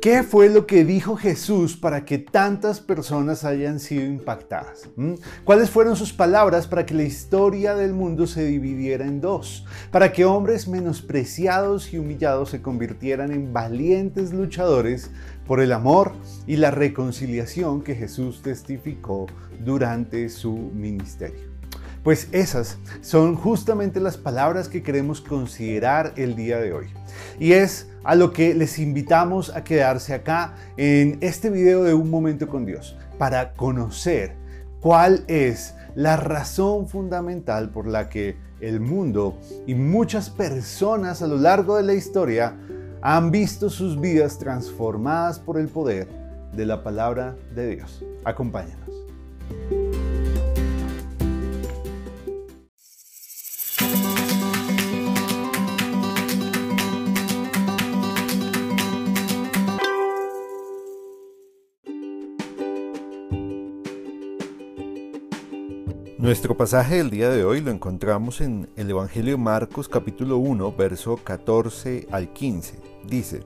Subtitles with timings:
[0.00, 4.88] ¿Qué fue lo que dijo Jesús para que tantas personas hayan sido impactadas?
[4.96, 5.16] ¿Mm?
[5.44, 9.66] ¿Cuáles fueron sus palabras para que la historia del mundo se dividiera en dos?
[9.90, 15.10] Para que hombres menospreciados y humillados se convirtieran en valientes luchadores
[15.46, 16.12] por el amor
[16.46, 19.26] y la reconciliación que Jesús testificó
[19.62, 21.59] durante su ministerio.
[22.02, 26.86] Pues esas son justamente las palabras que queremos considerar el día de hoy.
[27.38, 32.08] Y es a lo que les invitamos a quedarse acá en este video de Un
[32.08, 34.34] Momento con Dios, para conocer
[34.80, 41.36] cuál es la razón fundamental por la que el mundo y muchas personas a lo
[41.36, 42.56] largo de la historia
[43.02, 46.08] han visto sus vidas transformadas por el poder
[46.54, 48.04] de la palabra de Dios.
[48.24, 48.89] Acompáñanos.
[66.30, 70.72] Nuestro pasaje del día de hoy lo encontramos en el Evangelio de Marcos capítulo 1,
[70.76, 72.78] verso 14 al 15.
[73.04, 73.40] Dice,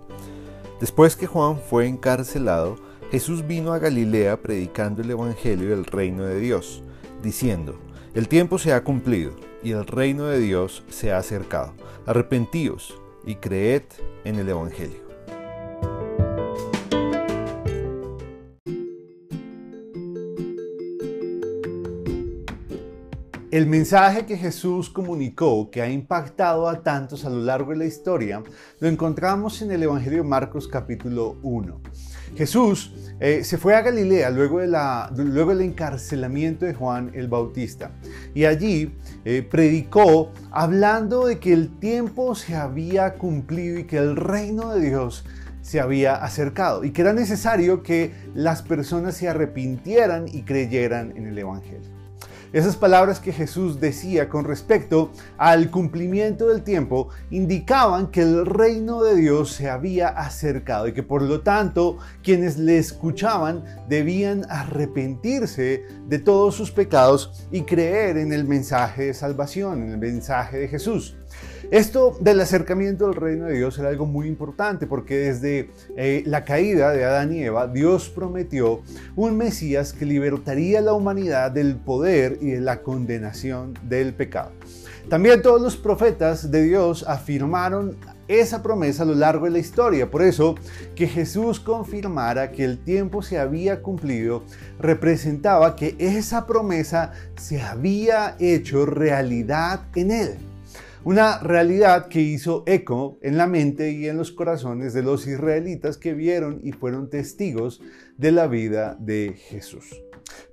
[0.81, 2.77] Después que Juan fue encarcelado,
[3.11, 6.83] Jesús vino a Galilea predicando el Evangelio del reino de Dios,
[7.23, 7.75] diciendo,
[8.13, 9.33] El tiempo se ha cumplido
[9.63, 11.73] y el reino de Dios se ha acercado.
[12.05, 13.85] Arrepentíos y creed
[14.25, 15.04] en el Evangelio.
[23.55, 27.85] El mensaje que Jesús comunicó, que ha impactado a tantos a lo largo de la
[27.85, 28.43] historia,
[28.81, 31.81] lo encontramos en el Evangelio de Marcos capítulo 1.
[32.35, 37.93] Jesús eh, se fue a Galilea luego, del encarcelamiento de Juan el Bautista
[38.35, 38.93] y allí
[39.25, 44.89] eh, predicó hablando de que el tiempo se había cumplido y que el reino de
[44.89, 45.25] Dios
[45.63, 51.29] se había acercado y que era necesario que las personas se arrepintieran y creyeran en
[51.29, 52.04] el Evangelio.
[52.55, 59.03] Esas palabras que Jesús decía con respecto al cumplimiento del tiempo indicaban que el reino
[59.03, 65.83] de Dios se había acercado y que por lo tanto quienes le escuchaban debían arrepentirse
[66.07, 70.69] de todos sus pecados y creer en el mensaje de salvación, en el mensaje de
[70.69, 71.17] Jesús.
[71.71, 76.45] Esto del acercamiento al reino de Dios era algo muy importante porque desde eh, la
[76.45, 78.83] caída de Adán y Eva, Dios prometió
[79.17, 84.53] un Mesías que libertaría a la humanidad del poder y de la condenación del pecado.
[85.09, 90.11] También todos los profetas de Dios afirmaron esa promesa a lo largo de la historia.
[90.11, 90.55] Por eso,
[90.95, 94.45] que Jesús confirmara que el tiempo se había cumplido
[94.79, 100.54] representaba que esa promesa se había hecho realidad en él.
[101.05, 105.99] Una realidad que hizo eco en la mente y en los corazones de los israelitas
[105.99, 107.83] que vieron y fueron testigos
[108.17, 110.01] de la vida de Jesús.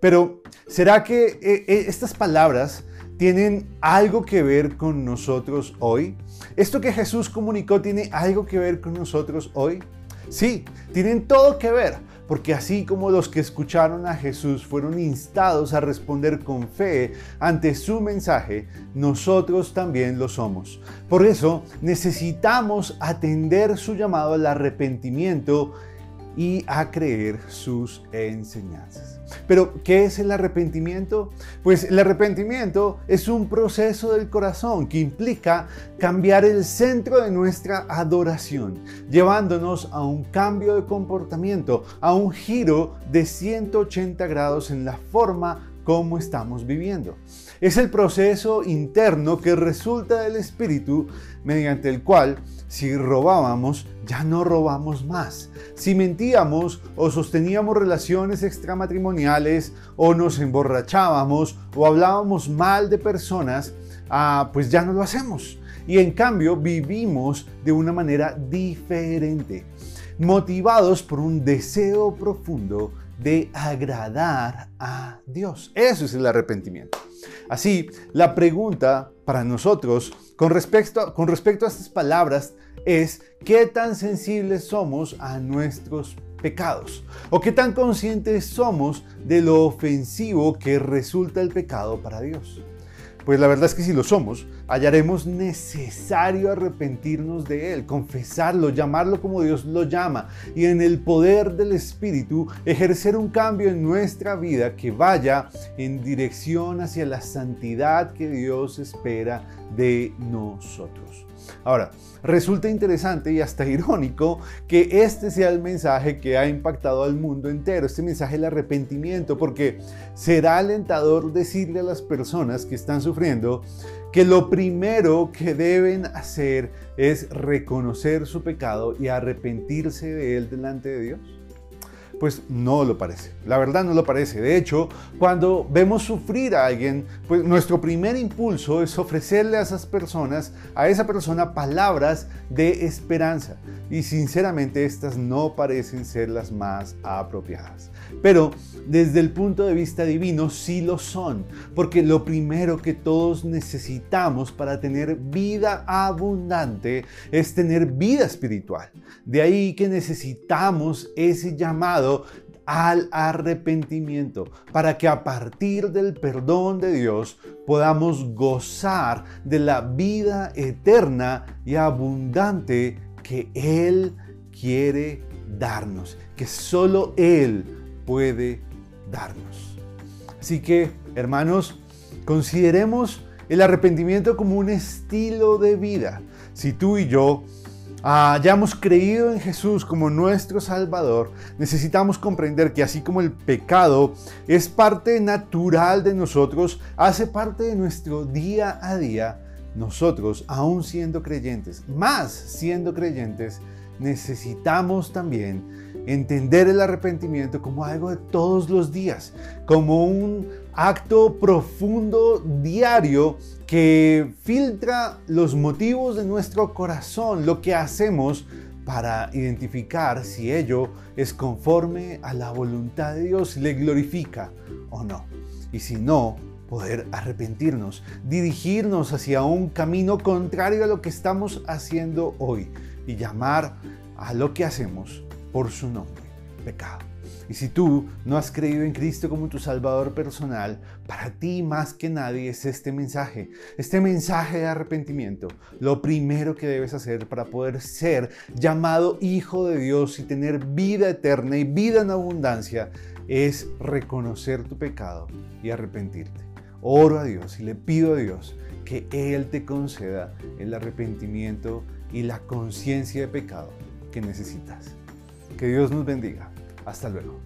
[0.01, 2.83] Pero, ¿será que eh, eh, estas palabras
[3.17, 6.17] tienen algo que ver con nosotros hoy?
[6.57, 9.79] ¿Esto que Jesús comunicó tiene algo que ver con nosotros hoy?
[10.27, 11.95] Sí, tienen todo que ver,
[12.27, 17.75] porque así como los que escucharon a Jesús fueron instados a responder con fe ante
[17.75, 20.79] su mensaje, nosotros también lo somos.
[21.09, 25.73] Por eso necesitamos atender su llamado al arrepentimiento
[26.35, 29.19] y a creer sus enseñanzas.
[29.47, 31.29] Pero, ¿qué es el arrepentimiento?
[31.63, 37.85] Pues el arrepentimiento es un proceso del corazón que implica cambiar el centro de nuestra
[37.87, 44.97] adoración, llevándonos a un cambio de comportamiento, a un giro de 180 grados en la
[45.11, 47.17] forma como estamos viviendo.
[47.59, 51.07] Es el proceso interno que resulta del Espíritu
[51.43, 52.37] mediante el cual
[52.71, 55.49] si robábamos, ya no robamos más.
[55.75, 63.73] Si mentíamos o sosteníamos relaciones extramatrimoniales o nos emborrachábamos o hablábamos mal de personas,
[64.09, 65.59] ah, pues ya no lo hacemos.
[65.85, 69.65] Y en cambio vivimos de una manera diferente,
[70.17, 75.71] motivados por un deseo profundo de agradar a Dios.
[75.75, 76.97] Eso es el arrepentimiento.
[77.49, 82.53] Así, la pregunta para nosotros con respecto, con respecto a estas palabras
[82.85, 89.65] es qué tan sensibles somos a nuestros pecados o qué tan conscientes somos de lo
[89.65, 92.61] ofensivo que resulta el pecado para Dios.
[93.25, 99.21] Pues la verdad es que si lo somos, hallaremos necesario arrepentirnos de Él, confesarlo, llamarlo
[99.21, 104.35] como Dios lo llama y en el poder del Espíritu ejercer un cambio en nuestra
[104.35, 109.43] vida que vaya en dirección hacia la santidad que Dios espera
[109.75, 111.30] de nosotros.
[111.63, 111.91] Ahora,
[112.23, 117.49] resulta interesante y hasta irónico que este sea el mensaje que ha impactado al mundo
[117.49, 119.79] entero, este mensaje del arrepentimiento, porque
[120.13, 123.61] será alentador decirle a las personas que están sufriendo
[124.11, 130.89] que lo primero que deben hacer es reconocer su pecado y arrepentirse de él delante
[130.89, 131.40] de Dios.
[132.21, 133.31] Pues no lo parece.
[133.47, 134.39] La verdad no lo parece.
[134.39, 139.87] De hecho, cuando vemos sufrir a alguien, pues nuestro primer impulso es ofrecerle a esas
[139.87, 143.55] personas, a esa persona, palabras de esperanza.
[143.91, 147.91] Y sinceramente estas no parecen ser las más apropiadas.
[148.21, 148.51] Pero
[148.87, 151.45] desde el punto de vista divino sí lo son,
[151.75, 158.89] porque lo primero que todos necesitamos para tener vida abundante es tener vida espiritual.
[159.25, 162.25] De ahí que necesitamos ese llamado
[162.65, 170.53] al arrepentimiento, para que a partir del perdón de Dios podamos gozar de la vida
[170.55, 174.15] eterna y abundante que Él
[174.51, 175.23] quiere
[175.57, 177.65] darnos, que solo Él
[178.05, 178.61] puede
[179.11, 179.77] darnos.
[180.39, 181.79] Así que, hermanos,
[182.25, 186.21] consideremos el arrepentimiento como un estilo de vida.
[186.53, 187.43] Si tú y yo
[188.03, 194.13] hayamos creído en Jesús como nuestro Salvador, necesitamos comprender que así como el pecado
[194.47, 199.40] es parte natural de nosotros, hace parte de nuestro día a día,
[199.75, 203.61] nosotros, aún siendo creyentes, más siendo creyentes,
[203.99, 209.33] necesitamos también entender el arrepentimiento como algo de todos los días,
[209.65, 213.37] como un acto profundo diario
[213.67, 218.45] que filtra los motivos de nuestro corazón, lo que hacemos
[218.83, 224.51] para identificar si ello es conforme a la voluntad de Dios, le glorifica
[224.89, 225.25] o no.
[225.71, 226.35] Y si no,
[226.71, 232.69] poder arrepentirnos, dirigirnos hacia un camino contrario a lo que estamos haciendo hoy
[233.05, 233.75] y llamar
[234.15, 235.21] a lo que hacemos
[235.51, 236.23] por su nombre,
[236.63, 236.99] pecado.
[237.49, 241.93] Y si tú no has creído en Cristo como tu Salvador personal, para ti más
[241.93, 245.49] que nadie es este mensaje, este mensaje de arrepentimiento.
[245.81, 251.09] Lo primero que debes hacer para poder ser llamado hijo de Dios y tener vida
[251.09, 252.91] eterna y vida en abundancia
[253.27, 255.27] es reconocer tu pecado
[255.61, 256.50] y arrepentirte.
[256.81, 258.55] Oro a Dios y le pido a Dios
[258.85, 263.71] que Él te conceda el arrepentimiento y la conciencia de pecado
[264.11, 264.95] que necesitas.
[265.57, 266.49] Que Dios nos bendiga.
[266.85, 267.39] Hasta luego.